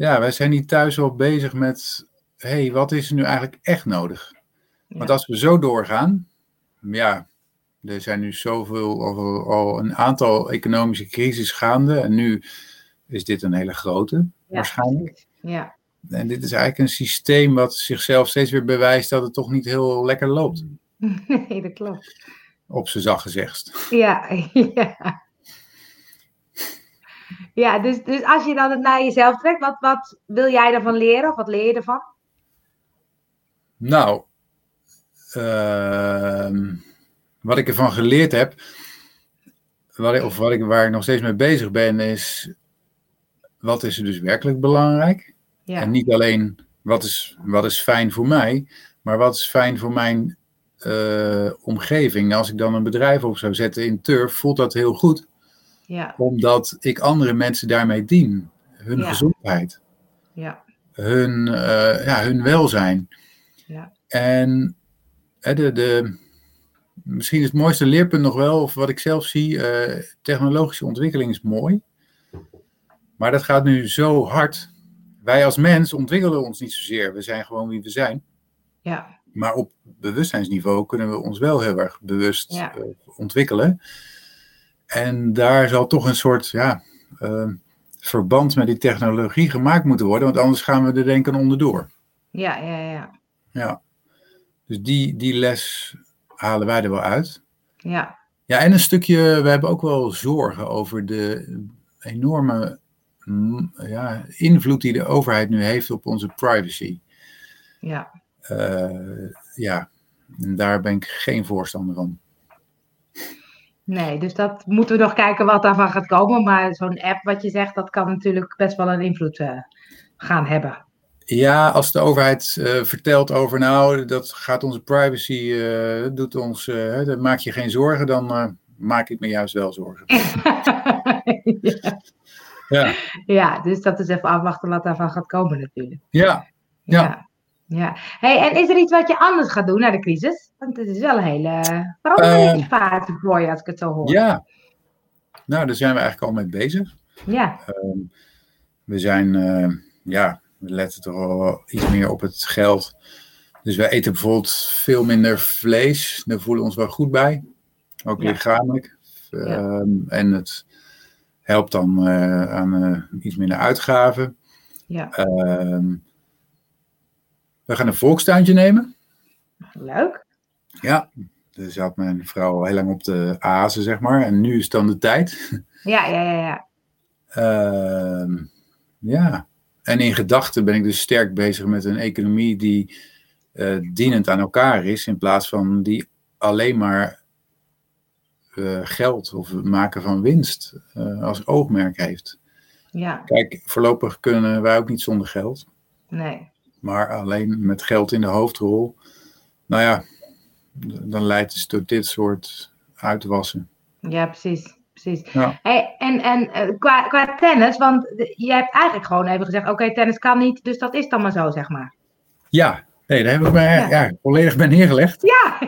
ja, 0.00 0.20
wij 0.20 0.30
zijn 0.30 0.50
niet 0.50 0.68
thuis 0.68 0.98
al 0.98 1.14
bezig 1.14 1.52
met, 1.52 2.06
hé, 2.36 2.48
hey, 2.48 2.72
wat 2.72 2.92
is 2.92 3.08
er 3.08 3.14
nu 3.14 3.22
eigenlijk 3.22 3.58
echt 3.62 3.84
nodig? 3.84 4.32
Ja. 4.86 4.98
Want 4.98 5.10
als 5.10 5.26
we 5.26 5.38
zo 5.38 5.58
doorgaan, 5.58 6.28
ja, 6.80 7.26
er 7.84 8.00
zijn 8.00 8.20
nu 8.20 8.32
zoveel, 8.32 9.04
al, 9.04 9.52
al 9.52 9.78
een 9.78 9.96
aantal 9.96 10.50
economische 10.50 11.06
crisis 11.06 11.52
gaande. 11.52 12.00
En 12.00 12.14
nu 12.14 12.42
is 13.06 13.24
dit 13.24 13.42
een 13.42 13.52
hele 13.52 13.74
grote, 13.74 14.26
waarschijnlijk. 14.46 15.26
Ja. 15.42 15.74
En 16.08 16.26
dit 16.26 16.42
is 16.42 16.52
eigenlijk 16.52 16.78
een 16.78 16.94
systeem 16.96 17.54
wat 17.54 17.74
zichzelf 17.74 18.28
steeds 18.28 18.50
weer 18.50 18.64
bewijst 18.64 19.10
dat 19.10 19.22
het 19.22 19.34
toch 19.34 19.50
niet 19.50 19.64
heel 19.64 20.04
lekker 20.04 20.28
loopt. 20.28 20.64
Nee, 21.48 21.62
dat 21.62 21.72
klopt. 21.72 22.30
Op 22.66 22.88
zijn 22.88 23.02
zacht 23.02 23.22
gezegd. 23.22 23.86
Ja, 23.90 24.28
ja. 24.74 25.22
Ja, 27.54 27.78
dus, 27.78 28.04
dus 28.04 28.24
als 28.24 28.44
je 28.44 28.54
dan 28.54 28.70
het 28.70 28.80
naar 28.80 29.02
jezelf 29.02 29.40
trekt, 29.40 29.60
wat, 29.60 29.76
wat 29.80 30.18
wil 30.26 30.50
jij 30.50 30.74
ervan 30.74 30.94
leren? 30.94 31.30
Of 31.30 31.36
wat 31.36 31.48
leer 31.48 31.66
je 31.66 31.74
ervan? 31.74 32.02
Nou, 33.76 34.22
ehm, 35.32 36.74
wat 37.40 37.58
ik 37.58 37.68
ervan 37.68 37.92
geleerd 37.92 38.32
heb, 38.32 38.54
wat 39.96 40.14
ik, 40.14 40.22
of 40.22 40.36
wat 40.36 40.50
ik, 40.50 40.64
waar 40.64 40.84
ik 40.84 40.90
nog 40.90 41.02
steeds 41.02 41.22
mee 41.22 41.34
bezig 41.34 41.70
ben, 41.70 42.00
is 42.00 42.52
wat 43.60 43.82
is 43.82 43.98
er 43.98 44.04
dus 44.04 44.20
werkelijk 44.20 44.60
belangrijk? 44.60 45.34
Ja. 45.64 45.80
En 45.80 45.90
niet 45.90 46.12
alleen 46.12 46.58
wat 46.82 47.04
is, 47.04 47.36
wat 47.44 47.64
is 47.64 47.80
fijn 47.80 48.12
voor 48.12 48.26
mij, 48.26 48.66
maar 49.02 49.18
wat 49.18 49.34
is 49.34 49.46
fijn 49.46 49.78
voor 49.78 49.92
mijn 49.92 50.36
eh, 50.78 51.50
omgeving. 51.60 52.34
Als 52.34 52.50
ik 52.50 52.58
dan 52.58 52.74
een 52.74 52.82
bedrijf 52.82 53.24
op 53.24 53.38
zou 53.38 53.54
zetten 53.54 53.84
in 53.84 54.00
turf, 54.00 54.32
voelt 54.32 54.56
dat 54.56 54.72
heel 54.72 54.94
goed. 54.94 55.26
Ja, 55.90 56.14
Omdat 56.18 56.76
ik 56.80 56.98
andere 56.98 57.32
mensen 57.32 57.68
daarmee 57.68 58.04
dien. 58.04 58.50
Hun 58.70 58.98
Ja. 58.98 59.08
gezondheid, 59.08 59.80
ja, 60.32 60.64
hun, 60.92 61.48
eh, 61.48 62.04
ja, 62.06 62.22
hun 62.22 62.42
welzijn. 62.42 63.08
ja. 63.66 63.92
En 64.08 64.76
de, 65.40 65.72
de, 65.72 66.18
misschien 67.04 67.42
het 67.42 67.52
mooiste 67.52 67.86
leerpunt 67.86 68.22
nog 68.22 68.34
wel, 68.34 68.62
of 68.62 68.74
wat 68.74 68.88
ik 68.88 68.98
zelf 68.98 69.24
zie, 69.24 69.66
eh, 69.66 70.02
technologische 70.22 70.86
ontwikkeling 70.86 71.30
is 71.30 71.40
mooi. 71.40 71.80
Maar 73.16 73.30
dat 73.30 73.42
gaat 73.42 73.64
nu 73.64 73.88
zo 73.88 74.26
hard. 74.26 74.70
Wij 75.22 75.44
als 75.44 75.56
mens 75.56 75.92
ontwikkelen 75.92 76.42
ons 76.44 76.60
niet 76.60 76.72
zozeer. 76.72 77.12
We 77.14 77.22
zijn 77.22 77.44
gewoon 77.44 77.68
wie 77.68 77.82
we 77.82 77.90
zijn. 77.90 78.22
ja. 78.80 79.18
Maar 79.32 79.54
op 79.54 79.72
bewustzijnsniveau 79.82 80.86
kunnen 80.86 81.10
we 81.10 81.16
ons 81.22 81.38
wel 81.38 81.60
heel 81.60 81.78
erg 81.78 82.00
bewust 82.00 82.52
Ja. 82.52 82.74
eh, 82.74 82.82
ontwikkelen. 83.16 83.80
En 84.90 85.32
daar 85.32 85.68
zal 85.68 85.86
toch 85.86 86.06
een 86.06 86.16
soort 86.16 86.48
ja, 86.48 86.82
eh, 87.18 87.48
verband 87.98 88.56
met 88.56 88.66
die 88.66 88.78
technologie 88.78 89.50
gemaakt 89.50 89.84
moeten 89.84 90.06
worden, 90.06 90.28
want 90.28 90.40
anders 90.40 90.62
gaan 90.62 90.84
we 90.84 90.98
er 90.98 91.04
denken 91.04 91.34
onderdoor. 91.34 91.86
Ja, 92.30 92.56
ja, 92.56 92.78
ja. 92.78 93.10
Ja. 93.50 93.80
Dus 94.66 94.80
die, 94.80 95.16
die 95.16 95.34
les 95.34 95.94
halen 96.26 96.66
wij 96.66 96.82
er 96.82 96.90
wel 96.90 97.00
uit. 97.00 97.42
Ja, 97.76 98.18
Ja, 98.44 98.58
en 98.58 98.72
een 98.72 98.80
stukje, 98.80 99.42
we 99.42 99.48
hebben 99.48 99.70
ook 99.70 99.82
wel 99.82 100.10
zorgen 100.10 100.68
over 100.68 101.06
de 101.06 101.58
enorme 102.00 102.78
mm, 103.24 103.72
ja, 103.76 104.24
invloed 104.28 104.80
die 104.80 104.92
de 104.92 105.04
overheid 105.04 105.50
nu 105.50 105.62
heeft 105.64 105.90
op 105.90 106.06
onze 106.06 106.28
privacy. 106.28 107.00
ja. 107.80 108.22
Eh, 108.40 109.30
ja, 109.54 109.88
en 110.40 110.56
daar 110.56 110.80
ben 110.80 110.94
ik 110.94 111.04
geen 111.04 111.44
voorstander 111.44 111.94
van. 111.94 112.18
Nee, 113.90 114.18
dus 114.18 114.34
dat 114.34 114.66
moeten 114.66 114.96
we 114.96 115.02
nog 115.02 115.12
kijken 115.12 115.46
wat 115.46 115.62
daarvan 115.62 115.90
gaat 115.90 116.06
komen. 116.06 116.42
Maar 116.42 116.74
zo'n 116.74 117.00
app, 117.00 117.22
wat 117.22 117.42
je 117.42 117.50
zegt, 117.50 117.74
dat 117.74 117.90
kan 117.90 118.06
natuurlijk 118.06 118.54
best 118.56 118.76
wel 118.76 118.92
een 118.92 119.00
invloed 119.00 119.38
eh, 119.38 119.58
gaan 120.16 120.46
hebben. 120.46 120.84
Ja, 121.18 121.68
als 121.68 121.92
de 121.92 121.98
overheid 121.98 122.56
eh, 122.60 122.82
vertelt 122.84 123.32
over, 123.32 123.58
nou, 123.58 124.04
dat 124.04 124.32
gaat 124.32 124.64
onze 124.64 124.82
privacy, 124.82 125.52
eh, 125.52 126.08
doet 126.14 126.36
ons, 126.36 126.64
daar 127.04 127.18
maak 127.18 127.38
je 127.38 127.52
geen 127.52 127.70
zorgen, 127.70 128.06
dan 128.06 128.56
maak 128.76 129.08
ik 129.08 129.20
me 129.20 129.28
juist 129.28 129.54
wel 129.54 129.72
zorgen. 129.72 130.04
ja. 131.60 131.98
Ja, 132.68 132.94
ja, 133.26 133.60
dus 133.60 133.80
dat 133.80 134.00
is 134.00 134.08
even 134.08 134.28
afwachten 134.28 134.68
wat 134.68 134.84
daarvan 134.84 135.10
gaat 135.10 135.26
komen 135.26 135.60
natuurlijk. 135.60 136.00
ja, 136.10 136.46
Ja. 136.84 137.02
Ja. 137.02 137.29
Ja. 137.78 137.96
Hey, 138.20 138.50
en 138.50 138.56
is 138.62 138.68
er 138.68 138.76
iets 138.78 138.92
wat 138.92 139.08
je 139.08 139.18
anders 139.18 139.52
gaat 139.52 139.66
doen 139.66 139.80
na 139.80 139.90
de 139.90 139.98
crisis? 139.98 140.50
Want 140.58 140.76
het 140.76 140.88
is 140.88 140.98
wel 140.98 141.16
een 141.16 141.22
hele 141.24 141.60
veranderingsfase 142.02 143.18
voor 143.22 143.40
je, 143.40 143.50
als 143.50 143.60
ik 143.60 143.66
het 143.66 143.78
zo 143.78 143.92
hoor. 143.92 144.10
ja. 144.12 144.44
Nou, 145.46 145.66
daar 145.66 145.74
zijn 145.74 145.94
we 145.94 146.00
eigenlijk 146.00 146.28
al 146.32 146.36
mee 146.42 146.46
bezig. 146.50 146.96
Ja, 147.26 147.58
We 148.84 148.98
zijn, 148.98 149.34
eh, 149.34 149.68
ja, 150.02 150.40
we 150.58 150.70
letten 150.70 151.00
toch 151.02 151.14
wel 151.14 151.62
iets 151.66 151.88
meer 151.90 152.10
op 152.10 152.20
het 152.20 152.44
geld. 152.44 152.92
Dus 153.62 153.76
wij 153.76 153.88
eten 153.90 154.12
bijvoorbeeld 154.12 154.52
veel 154.74 155.04
minder 155.04 155.38
vlees. 155.38 156.22
Daar 156.26 156.40
voelen 156.40 156.62
we 156.62 156.68
ons 156.68 156.76
wel 156.78 156.88
goed 156.88 157.10
bij. 157.10 157.44
Ook 158.04 158.22
Ja. 158.22 158.30
lichamelijk. 158.30 158.96
Ehm, 159.30 159.88
en 160.08 160.32
het 160.32 160.66
helpt 161.40 161.72
dan 161.72 162.06
eh, 162.06 162.52
aan 162.54 162.82
eh, 162.84 163.22
iets 163.24 163.36
minder 163.36 163.56
uitgaven. 163.58 164.36
ja. 164.86 165.10
Ehm, 165.10 165.94
we 167.70 167.76
gaan 167.76 167.86
een 167.86 167.94
volkstuintje 167.94 168.52
nemen. 168.52 168.94
leuk. 169.72 170.26
Ja, 170.80 171.10
dus 171.50 171.76
had 171.76 171.96
mijn 171.96 172.26
vrouw 172.26 172.52
al 172.52 172.64
heel 172.64 172.74
lang 172.74 172.90
op 172.90 173.04
de 173.04 173.36
azen, 173.38 173.82
zeg 173.82 174.00
maar. 174.00 174.22
En 174.22 174.40
nu 174.40 174.58
is 174.58 174.68
dan 174.68 174.86
de 174.86 174.98
tijd. 174.98 175.50
Ja, 175.82 176.06
ja, 176.06 176.22
ja, 176.22 176.32
ja. 176.32 176.66
Ehm, 177.26 178.44
ja, 178.98 179.46
en 179.82 179.98
in 180.00 180.14
gedachten 180.14 180.64
ben 180.64 180.74
ik 180.74 180.82
dus 180.82 181.00
sterk 181.00 181.34
bezig 181.34 181.66
met 181.66 181.84
een 181.84 181.96
economie 181.96 182.56
die 182.56 182.96
eh, 183.52 183.76
dienend 183.92 184.28
aan 184.28 184.38
elkaar 184.38 184.84
is, 184.84 185.06
in 185.06 185.18
plaats 185.18 185.48
van 185.48 185.82
die 185.82 186.08
alleen 186.38 186.78
maar 186.78 187.22
eh, 188.54 188.80
geld 188.82 189.34
of 189.34 189.48
het 189.50 189.64
maken 189.64 190.02
van 190.02 190.22
winst 190.22 190.80
eh, 190.94 191.22
als 191.22 191.46
oogmerk 191.46 191.96
heeft. 191.96 192.38
Ja, 192.90 193.16
Kijk, 193.16 193.62
voorlopig 193.64 194.20
kunnen 194.20 194.62
wij 194.62 194.78
ook 194.78 194.88
niet 194.88 195.00
zonder 195.00 195.26
geld, 195.26 195.66
nee. 196.08 196.50
Maar 196.80 197.14
alleen 197.14 197.66
met 197.66 197.82
geld 197.82 198.12
in 198.12 198.20
de 198.20 198.26
hoofdrol. 198.26 198.96
Nou 199.66 199.82
ja, 199.82 200.04
dan 201.02 201.22
leidt 201.22 201.54
het 201.54 201.68
tot 201.68 201.88
dit 201.88 202.06
soort 202.06 202.72
uitwassen. 202.96 203.68
Ja, 204.00 204.26
precies. 204.26 204.76
precies. 204.92 205.32
Ja. 205.32 205.58
Hey, 205.62 205.94
en 205.98 206.22
en 206.22 206.52
eh, 206.52 206.68
qua, 206.78 207.02
qua 207.08 207.34
tennis, 207.34 207.76
want 207.76 208.06
je 208.36 208.52
hebt 208.52 208.74
eigenlijk 208.74 209.06
gewoon 209.06 209.26
even 209.26 209.44
gezegd: 209.44 209.68
oké, 209.68 209.92
tennis 209.94 210.18
kan 210.18 210.38
niet, 210.38 210.64
dus 210.64 210.78
dat 210.78 210.94
is 210.94 211.08
dan 211.08 211.22
maar 211.22 211.32
zo, 211.32 211.50
zeg 211.50 211.68
maar. 211.68 211.94
Ja, 212.48 212.84
nee, 213.06 213.22
daar 213.22 213.32
heb 213.32 213.46
ik 213.46 213.52
mij 213.52 213.78
Ja. 213.78 213.88
ja. 213.88 214.12
volledig 214.22 214.56
bij 214.56 214.66
neergelegd. 214.66 215.22
Ja, 215.22 215.58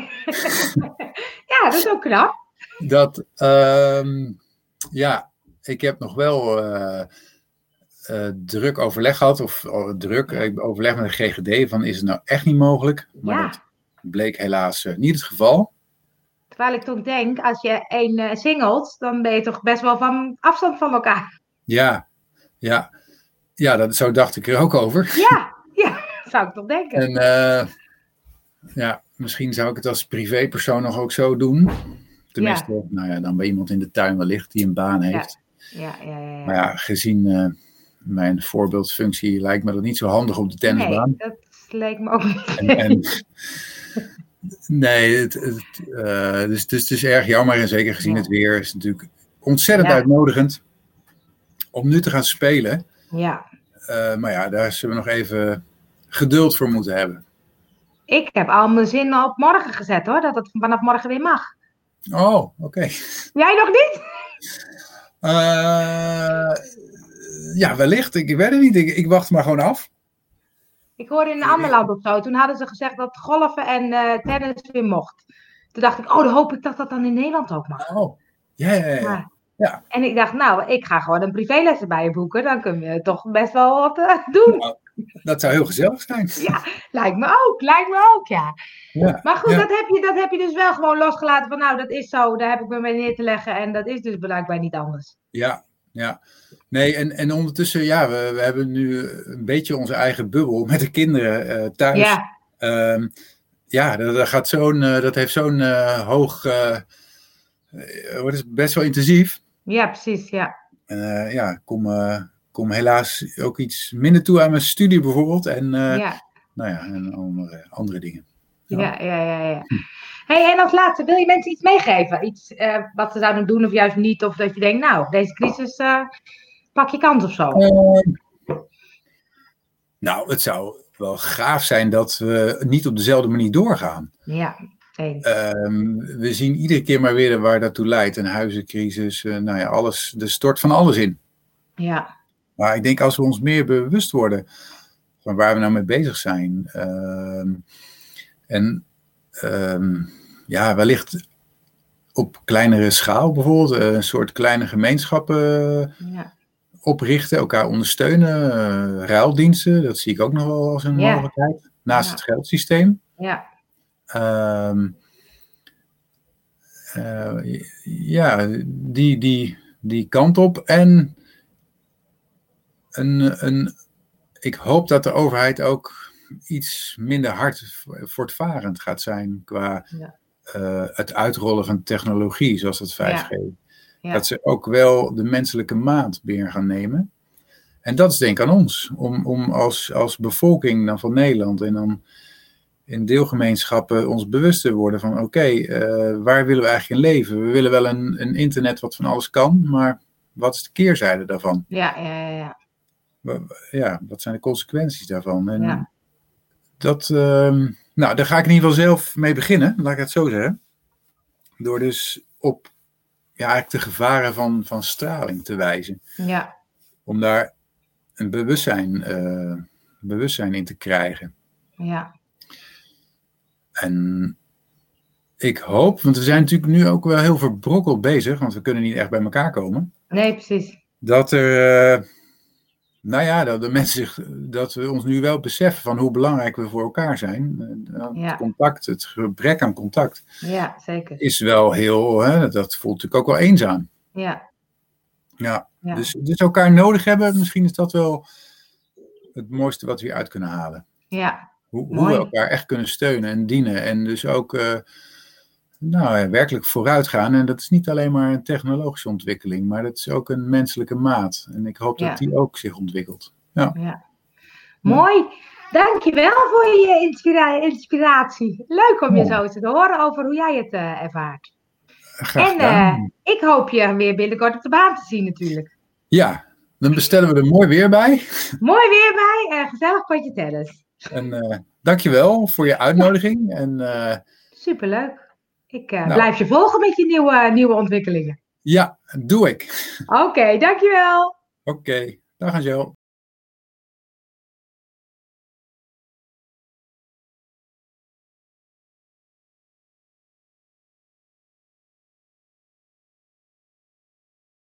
ja 1.52 1.64
dat 1.64 1.74
is 1.74 1.88
ook 1.88 2.00
knap. 2.02 2.34
dat, 2.78 3.24
ehm, 3.34 4.32
ja, 4.90 5.30
ik 5.62 5.80
heb 5.80 5.98
nog 5.98 6.14
wel 6.14 6.64
eh, 6.64 7.04
eh, 8.06 8.28
druk 8.46 8.78
overleg 8.78 9.16
gehad, 9.16 9.40
of 9.40 9.64
oh, 9.64 9.94
druk, 9.98 10.30
ik 10.30 10.38
heb 10.38 10.58
overleg 10.58 10.96
met 10.96 11.04
de 11.04 11.10
GGD 11.10 11.68
van 11.68 11.84
is 11.84 11.96
het 11.96 12.04
nou 12.04 12.20
echt 12.24 12.44
niet 12.44 12.56
mogelijk? 12.56 13.08
Maar 13.20 13.42
Ja. 13.42 13.48
dat 13.48 13.60
bleek 14.10 14.36
helaas 14.36 14.84
eh, 14.84 14.96
niet 14.96 15.14
het 15.14 15.22
geval. 15.22 15.72
Terwijl 16.48 16.74
ik 16.74 16.82
toch 16.82 17.02
denk, 17.02 17.38
als 17.38 17.62
je 17.62 17.86
één 17.88 18.18
eh, 18.18 18.36
singelt, 18.36 18.96
dan 18.98 19.22
ben 19.22 19.34
je 19.34 19.40
toch 19.40 19.62
best 19.62 19.82
wel 19.82 19.98
van 19.98 20.36
afstand 20.40 20.78
van 20.78 20.92
elkaar. 20.92 21.40
Ja, 21.64 22.06
ja, 22.58 22.90
ja, 23.54 23.76
dat, 23.76 23.96
zo 23.96 24.10
dacht 24.10 24.36
ik 24.36 24.46
er 24.46 24.58
ook 24.58 24.74
over. 24.74 25.12
Ja, 25.16 25.54
ja, 25.72 25.98
zou 26.30 26.46
ik 26.46 26.54
toch 26.54 26.66
denken. 26.66 26.98
En 27.00 27.16
eh, 27.16 27.66
ja, 28.74 29.02
misschien 29.16 29.52
zou 29.52 29.70
ik 29.70 29.76
het 29.76 29.86
als 29.86 30.06
privépersoon 30.06 30.82
nog 30.82 30.98
ook 30.98 31.12
zo 31.12 31.36
doen. 31.36 31.70
Tenminste, 32.32 32.84
nou 32.88 33.08
ja, 33.08 33.20
dan 33.20 33.36
bij 33.36 33.46
iemand 33.46 33.70
in 33.70 33.78
de 33.78 33.90
tuin 33.90 34.18
wellicht 34.18 34.52
die 34.52 34.64
een 34.66 34.74
baan 34.74 35.02
heeft. 35.02 35.38
Ja, 35.70 35.80
ja, 35.80 36.18
ja. 36.18 36.18
ja. 36.18 36.44
Maar 36.44 36.54
ja, 36.54 36.76
gezien 36.76 37.26
eh, 37.26 37.46
mijn 38.04 38.42
voorbeeldfunctie 38.42 39.40
lijkt 39.40 39.64
me 39.64 39.72
dat 39.72 39.82
niet 39.82 39.96
zo 39.96 40.06
handig 40.08 40.38
op 40.38 40.50
de 40.50 40.56
tennisbaan. 40.56 41.14
nee, 41.18 41.28
dat 41.28 41.36
leek 41.68 41.98
me 41.98 42.10
ook 42.10 42.24
niet. 42.24 42.44
En, 42.56 42.68
en, 42.78 43.00
nee, 44.66 45.16
het, 45.16 45.34
het, 45.34 45.64
eh, 45.96 46.44
dus, 46.44 46.66
dus 46.66 46.80
het 46.80 46.90
is 46.90 47.04
erg 47.04 47.26
jammer. 47.26 47.60
En 47.60 47.68
zeker 47.68 47.94
gezien 47.94 48.12
Ja. 48.12 48.18
het 48.18 48.26
weer 48.28 48.58
is 48.60 48.66
het 48.66 48.74
natuurlijk 48.74 49.08
ontzettend 49.38 49.88
Ja. 49.88 49.94
uitnodigend 49.94 50.62
om 51.70 51.88
nu 51.88 52.00
te 52.00 52.10
gaan 52.10 52.24
spelen. 52.24 52.86
Ja, 53.10 53.50
Eh, 53.86 54.14
maar 54.16 54.30
ja, 54.32 54.48
daar 54.48 54.72
zullen 54.72 54.96
we 54.96 55.02
nog 55.02 55.12
even 55.14 55.64
geduld 56.08 56.56
voor 56.56 56.68
moeten 56.70 56.96
hebben. 56.96 57.24
ik 58.04 58.28
heb 58.32 58.48
al 58.48 58.68
mijn 58.68 58.86
zin 58.86 59.14
op 59.14 59.36
morgen 59.36 59.72
gezet 59.72 60.06
hoor, 60.06 60.20
dat 60.20 60.34
het 60.34 60.48
vanaf 60.52 60.80
morgen 60.80 61.08
weer 61.08 61.20
mag. 61.20 61.42
Oh, 62.12 62.58
oké. 62.58 62.80
Jij 63.32 63.54
nog 63.54 63.68
niet? 63.68 64.00
Eh, 65.20 66.52
ja, 67.54 67.76
wellicht. 67.76 68.14
Ik 68.14 68.36
weet 68.36 68.50
het 68.50 68.60
niet. 68.60 68.76
Ik, 68.76 68.96
ik 68.96 69.06
wacht 69.06 69.30
maar 69.30 69.42
gewoon 69.42 69.60
af. 69.60 69.88
Ik 70.96 71.08
hoorde 71.08 71.30
in 71.30 71.36
een 71.36 71.48
ander 71.48 71.70
land 71.70 71.88
of 71.90 72.00
zo, 72.02 72.20
toen 72.20 72.34
hadden 72.34 72.56
ze 72.56 72.66
gezegd 72.66 72.96
dat 72.96 73.16
golfen 73.16 73.66
en 73.66 73.92
eh, 73.92 74.18
tennis 74.18 74.70
weer 74.72 74.84
mocht. 74.84 75.24
Toen 75.72 75.82
dacht 75.82 75.98
ik, 75.98 76.14
oh, 76.14 76.24
dan 76.24 76.32
hoop 76.32 76.52
ik 76.52 76.62
dat 76.62 76.76
dat 76.76 76.90
dan 76.90 77.04
in 77.04 77.14
Nederland 77.14 77.52
ook 77.52 77.68
mag. 77.68 77.94
Oh, 77.96 78.18
ja, 78.54 78.72
ja, 78.72 78.86
ja. 78.86 79.30
Ja. 79.56 79.82
En 79.88 80.02
ik 80.02 80.16
dacht, 80.16 80.32
nou, 80.32 80.64
ik 80.72 80.86
ga 80.86 81.00
gewoon 81.00 81.22
een 81.22 81.32
privéles 81.32 81.86
bij 81.86 82.04
je 82.04 82.10
boeken. 82.10 82.42
Dan 82.42 82.60
kun 82.60 82.80
je 82.80 83.02
toch 83.02 83.30
best 83.30 83.52
wel 83.52 83.80
wat 83.80 83.98
eh, 83.98 84.26
doen. 84.36 84.58
Nou, 84.58 84.76
Dat 85.22 85.40
zou 85.40 85.52
heel 85.52 85.66
gezellig 85.66 86.02
zijn. 86.02 86.30
Lijkt 86.90 87.16
me 87.16 87.26
ook, 87.46 87.60
lijkt 87.60 87.88
me 87.88 88.14
ook, 88.16 88.26
ja. 88.28 88.54
Ja. 88.92 89.20
Maar 89.22 89.36
goed, 89.36 89.50
Ja. 89.52 89.58
dat, 89.58 89.68
heb 89.68 89.88
je, 89.88 90.00
dat 90.00 90.14
heb 90.14 90.30
je 90.30 90.38
dus 90.38 90.54
wel 90.54 90.74
gewoon 90.74 90.98
losgelaten 90.98 91.48
van, 91.48 91.58
nou, 91.58 91.76
dat 91.76 91.90
is 91.90 92.08
zo. 92.08 92.36
Daar 92.36 92.50
heb 92.50 92.60
ik 92.60 92.68
me 92.68 92.80
mee 92.80 92.94
neer 92.94 93.14
te 93.14 93.22
leggen. 93.22 93.56
En 93.56 93.72
dat 93.72 93.86
is 93.86 94.00
dus 94.00 94.16
blijkbaar 94.16 94.58
niet 94.58 94.74
anders. 94.74 95.16
Ja, 95.30 95.64
ja. 95.92 96.20
Nee, 96.68 96.96
en, 96.96 97.12
en 97.12 97.32
ondertussen, 97.32 97.84
ja, 97.84 98.08
we, 98.08 98.30
we 98.34 98.40
hebben 98.40 98.70
nu 98.70 99.08
een 99.24 99.44
beetje 99.44 99.76
onze 99.76 99.94
eigen 99.94 100.30
bubbel 100.30 100.64
met 100.64 100.80
de 100.80 100.90
kinderen 100.90 101.48
eh, 101.48 101.70
thuis. 101.70 101.98
Ja, 101.98 102.40
Ehm, 102.62 103.08
ja, 103.66 103.96
dat, 103.96 104.14
dat 104.14 104.28
gaat 104.28 104.48
zo'n, 104.48 104.82
eh, 104.82 105.00
dat 105.00 105.14
heeft 105.14 105.32
zo'n 105.32 105.60
eh, 105.60 106.06
hoog, 106.06 106.42
wat 108.22 108.32
is 108.32 108.42
best 108.46 108.74
wel 108.74 108.84
intensief. 108.84 109.40
ja, 109.62 109.86
precies, 109.86 110.28
ja. 110.30 110.56
uh, 110.86 111.32
ja, 111.32 111.60
kom, 111.64 111.88
kom 112.50 112.70
helaas 112.70 113.38
ook 113.40 113.58
iets 113.58 113.92
minder 113.96 114.22
toe 114.22 114.42
aan 114.42 114.50
mijn 114.50 114.62
studie 114.62 115.00
bijvoorbeeld. 115.00 115.46
En, 115.46 115.70
ja. 115.72 116.22
Nou 116.54 116.70
ja, 116.70 116.84
en 116.84 117.12
andere, 117.12 117.66
andere 117.70 117.98
dingen. 117.98 118.24
Ja, 118.66 118.98
ja, 119.00 119.22
ja. 119.24 119.48
ja. 119.48 119.62
Hey, 120.32 120.52
en 120.52 120.58
als 120.58 120.72
laatste, 120.72 121.04
wil 121.04 121.16
je 121.16 121.26
mensen 121.26 121.52
iets 121.52 121.62
meegeven? 121.62 122.24
Iets 122.24 122.54
wat 122.94 123.12
ze 123.12 123.18
zouden 123.18 123.46
doen 123.46 123.64
of 123.64 123.72
juist 123.72 123.96
niet? 123.96 124.24
Of 124.24 124.36
dat 124.36 124.54
je 124.54 124.60
denkt, 124.60 124.80
nou, 124.80 125.10
deze 125.10 125.32
crisis 125.32 125.76
pak 126.72 126.88
je 126.88 126.98
kans 126.98 127.24
of 127.24 127.32
zo? 127.32 127.50
nou, 129.98 130.30
het 130.30 130.42
zou 130.42 130.76
wel 130.96 131.16
gaaf 131.16 131.64
zijn 131.64 131.90
dat 131.90 132.18
we 132.18 132.64
niet 132.68 132.86
op 132.86 132.96
dezelfde 132.96 133.28
manier 133.28 133.50
doorgaan. 133.50 134.10
Ja, 134.24 134.56
Um, 134.96 135.98
we 135.98 136.34
zien 136.34 136.54
iedere 136.54 136.82
keer 136.82 137.00
maar 137.00 137.14
weer 137.14 137.40
waar 137.40 137.60
dat 137.60 137.74
toe 137.74 137.86
leidt. 137.86 138.16
Een 138.16 138.26
huizencrisis, 138.26 139.24
uh, 139.24 139.36
nou 139.36 139.58
ja, 139.58 139.66
alles. 139.66 140.14
Er 140.18 140.30
stort 140.30 140.60
van 140.60 140.70
alles 140.70 140.96
in. 140.96 141.18
Ja. 141.74 142.16
Maar 142.54 142.76
ik 142.76 142.82
denk 142.82 143.00
als 143.00 143.16
we 143.16 143.22
ons 143.22 143.40
meer 143.40 143.64
bewust 143.64 144.10
worden 144.10 144.46
van 145.20 145.36
waar 145.36 145.54
we 145.54 145.60
nou 145.60 145.72
mee 145.72 145.82
bezig 145.82 146.16
zijn. 146.16 146.70
Uh, 146.76 147.54
en 148.46 148.84
um, 149.42 150.10
ja, 150.46 150.74
wellicht 150.74 151.28
op 152.12 152.40
kleinere 152.44 152.90
schaal 152.90 153.32
bijvoorbeeld, 153.32 153.82
uh, 153.82 153.92
een 153.92 154.02
soort 154.02 154.32
kleine 154.32 154.66
gemeenschappen 154.66 155.94
ja. 155.98 156.34
oprichten, 156.80 157.38
elkaar 157.38 157.66
ondersteunen, 157.66 158.46
uh, 159.00 159.04
ruildiensten, 159.06 159.82
dat 159.82 159.98
zie 159.98 160.12
ik 160.12 160.20
ook 160.20 160.32
nog 160.32 160.44
wel 160.44 160.70
als 160.72 160.84
een 160.84 160.98
Ja. 160.98 161.10
mogelijkheid. 161.10 161.70
Naast 161.82 162.08
Ja. 162.08 162.14
het 162.14 162.22
geldsysteem. 162.22 163.00
Ja. 163.18 163.46
Ehm, 164.06 164.88
eh, 166.92 167.62
ja, 167.84 168.48
die, 168.66 169.18
die, 169.18 169.58
die 169.80 170.08
kant 170.08 170.38
op. 170.38 170.58
En 170.58 171.16
een, 172.90 173.46
een, 173.46 173.74
ik 174.38 174.54
hoop 174.54 174.88
dat 174.88 175.02
de 175.02 175.12
overheid 175.12 175.60
ook 175.60 176.12
iets 176.46 176.96
minder 177.00 177.30
hard 177.30 177.84
voortvarend 177.86 178.80
gaat 178.80 179.00
zijn 179.00 179.42
qua 179.44 179.86
Ja. 179.98 180.20
Eh, 180.52 180.84
het 180.92 181.14
uitrollen 181.14 181.64
van 181.64 181.82
technologie, 181.82 182.58
zoals 182.58 182.78
het 182.78 182.92
5G. 182.94 183.36
Ja. 184.00 184.12
Dat 184.12 184.26
ze 184.26 184.38
ook 184.42 184.66
wel 184.66 185.14
de 185.14 185.22
menselijke 185.24 185.74
maat 185.74 186.20
meer 186.22 186.50
gaan 186.50 186.66
nemen. 186.66 187.10
En 187.80 187.94
dat 187.94 188.12
is 188.12 188.18
denk 188.18 188.38
ik 188.38 188.44
aan 188.46 188.54
ons, 188.54 188.90
om, 188.96 189.26
om 189.26 189.50
als, 189.50 189.92
als 189.92 190.16
bevolking 190.18 190.86
dan 190.86 190.98
van 190.98 191.12
Nederland 191.12 191.60
en 191.60 191.72
dan 191.72 192.02
in 192.84 193.04
deelgemeenschappen 193.06 194.08
ons 194.08 194.28
bewust 194.28 194.62
te 194.62 194.72
worden 194.72 195.00
van 195.00 195.18
oké, 195.20 195.40
eh, 195.40 196.16
waar 196.22 196.46
willen 196.46 196.62
we 196.62 196.68
eigenlijk 196.68 197.02
in 197.04 197.10
leven? 197.12 197.40
We 197.46 197.50
willen 197.52 197.70
wel 197.70 197.86
een, 197.86 198.20
een 198.22 198.34
internet 198.34 198.80
wat 198.80 198.96
van 198.96 199.04
alles 199.04 199.30
kan, 199.30 199.62
maar 199.70 200.00
wat 200.32 200.54
is 200.54 200.62
de 200.62 200.70
keerzijde 200.72 201.24
daarvan? 201.24 201.64
Ja, 201.68 201.94
ja, 201.98 202.28
ja, 202.28 202.36
ja. 202.36 202.56
Wa- 203.20 203.40
Ja, 203.70 204.00
wat 204.08 204.22
zijn 204.22 204.34
de 204.34 204.40
consequenties 204.40 205.06
daarvan? 205.06 205.48
En 205.48 205.62
Ja. 205.62 205.90
dat, 206.78 207.10
ehm, 207.10 207.70
nou, 207.94 208.14
daar 208.14 208.26
ga 208.26 208.38
ik 208.38 208.44
in 208.44 208.50
ieder 208.50 208.68
geval 208.70 208.84
zelf 208.84 209.16
mee 209.16 209.34
beginnen, 209.34 209.74
laat 209.76 209.92
ik 209.92 209.98
het 209.98 210.10
zo 210.10 210.28
zeggen. 210.28 210.60
Door 211.58 211.78
dus 211.78 212.20
op 212.38 212.70
ja, 213.34 213.46
eigenlijk 213.48 213.70
de 213.70 213.90
gevaren 213.90 214.34
van, 214.34 214.62
van 214.64 214.82
straling 214.82 215.44
te 215.44 215.54
wijzen. 215.54 216.00
Ja, 216.16 216.56
Om 217.04 217.20
daar 217.20 217.52
een 218.14 218.30
bewustzijn, 218.30 219.02
eh, 219.02 219.54
bewustzijn 220.00 220.54
in 220.54 220.64
te 220.64 220.74
krijgen. 220.74 221.34
ja, 221.76 222.16
En 223.72 224.36
ik 225.36 225.58
hoop, 225.58 226.00
want 226.00 226.16
we 226.16 226.22
zijn 226.22 226.40
natuurlijk 226.40 226.72
nu 226.72 226.86
ook 226.88 227.04
wel 227.04 227.18
heel 227.18 227.38
verbrokkeld 227.38 228.00
bezig, 228.00 228.38
want 228.38 228.54
we 228.54 228.62
kunnen 228.62 228.82
niet 228.82 228.94
echt 228.96 229.10
bij 229.10 229.20
elkaar 229.22 229.50
komen. 229.50 229.92
nee, 230.08 230.32
precies. 230.34 230.80
Dat 230.98 231.32
er, 231.32 231.92
eh, 231.92 232.02
nou 233.02 233.22
ja, 233.22 233.44
dat 233.44 233.60
de 233.60 233.68
mensen 233.68 234.06
zich, 234.06 234.18
dat 234.30 234.74
we 234.74 234.90
ons 234.90 235.04
nu 235.04 235.20
wel 235.20 235.40
beseffen 235.40 235.82
van 235.82 235.98
hoe 235.98 236.10
belangrijk 236.10 236.56
we 236.56 236.68
voor 236.68 236.82
elkaar 236.82 237.18
zijn. 237.18 237.56
Eh, 237.94 238.08
Ja. 238.12 238.28
Het 238.28 238.36
contact, 238.36 238.86
het 238.86 239.04
gebrek 239.04 239.62
aan 239.62 239.74
contact 239.74 240.24
Ja, 240.40 240.74
zeker. 240.84 241.20
is 241.20 241.38
wel 241.40 241.72
heel, 241.72 242.20
hè, 242.20 242.48
dat 242.48 242.76
voelt 242.76 243.02
natuurlijk 243.02 243.28
ook 243.28 243.36
wel 243.36 243.46
eenzaam. 243.46 243.88
Ja, 244.12 244.50
Ja, 245.36 245.68
Ja. 245.80 245.94
Dus, 245.94 246.16
dus 246.18 246.36
elkaar 246.36 246.72
nodig 246.72 247.04
hebben, 247.04 247.38
misschien 247.38 247.64
is 247.64 247.72
dat 247.72 247.92
wel 247.92 248.26
het 249.34 249.50
mooiste 249.50 249.86
wat 249.86 250.00
we 250.00 250.06
hieruit 250.06 250.28
kunnen 250.28 250.48
halen. 250.48 250.86
ja, 251.08 251.50
Hoe, 251.68 252.06
we 252.06 252.14
elkaar 252.14 252.46
echt 252.48 252.66
kunnen 252.66 252.88
steunen 252.88 253.30
en 253.30 253.46
dienen. 253.46 253.82
En 253.82 254.04
dus 254.04 254.26
ook 254.26 254.54
eh, 254.54 254.74
nou, 255.84 256.18
ja, 256.18 256.28
werkelijk 256.30 256.64
vooruit 256.64 257.08
gaan. 257.08 257.34
En 257.34 257.46
dat 257.46 257.60
is 257.60 257.68
niet 257.68 257.88
alleen 257.88 258.12
maar 258.12 258.32
een 258.32 258.42
technologische 258.44 259.08
ontwikkeling, 259.08 259.68
maar 259.68 259.82
dat 259.82 259.96
is 259.96 260.10
ook 260.10 260.28
een 260.30 260.48
menselijke 260.48 260.94
maat. 260.94 261.46
En 261.52 261.66
ik 261.66 261.76
hoop 261.76 261.98
Ja. 261.98 262.08
dat 262.08 262.18
die 262.18 262.36
ook 262.36 262.58
zich 262.58 262.76
ontwikkelt. 262.76 263.34
ja. 263.54 264.04
Mooi. 264.80 265.24
Dankjewel 265.70 266.30
voor 266.30 266.66
je 266.66 266.98
inspira- 267.02 267.62
inspiratie. 267.62 268.64
Leuk 268.68 268.96
om 269.08 269.16
je 269.16 269.24
Ja. 269.24 269.48
zo 269.48 269.60
te 269.60 269.68
horen 269.68 270.00
over 270.00 270.24
hoe 270.24 270.34
jij 270.34 270.56
het 270.56 270.72
eh, 270.72 271.02
ervaart. 271.02 271.52
Graag 272.16 272.46
En 272.46 272.52
gedaan. 272.52 273.10
eh, 273.22 273.34
ik 273.34 273.40
hoop 273.40 273.68
je 273.70 273.94
weer 273.94 274.14
binnenkort 274.14 274.54
op 274.54 274.62
de 274.62 274.68
baan 274.68 274.94
te 274.94 275.02
zien 275.08 275.24
natuurlijk. 275.24 275.76
ja, 276.08 276.44
dan 276.78 276.94
bestellen 276.94 277.34
we 277.34 277.40
er 277.40 277.46
mooi 277.46 277.68
weer 277.68 277.88
bij. 277.88 278.22
Mooi 278.60 278.88
weer 278.88 279.12
bij 279.14 279.58
en 279.58 279.68
gezellig 279.68 280.04
potje 280.06 280.32
tennis. 280.32 280.84
En 281.10 281.32
eh 281.32 281.58
dankjewel 281.82 282.46
voor 282.48 282.66
je 282.66 282.78
uitnodiging. 282.78 283.50
En 283.54 283.80
eh, 283.80 284.16
Superleuk. 284.50 285.31
Ik 285.72 285.92
eh, 285.92 286.00
Nou. 286.00 286.14
blijf 286.14 286.38
je 286.38 286.46
volgen 286.46 286.80
met 286.80 286.96
je 286.96 287.06
nieuwe, 287.06 287.50
nieuwe 287.52 287.74
ontwikkelingen. 287.74 288.42
ja, 288.60 288.98
doe 289.18 289.48
ik. 289.48 289.90
Oké, 290.06 290.56
dankjewel. 290.58 291.36
Oké, 291.64 292.16
dag 292.36 292.54
Angel. 292.54 292.96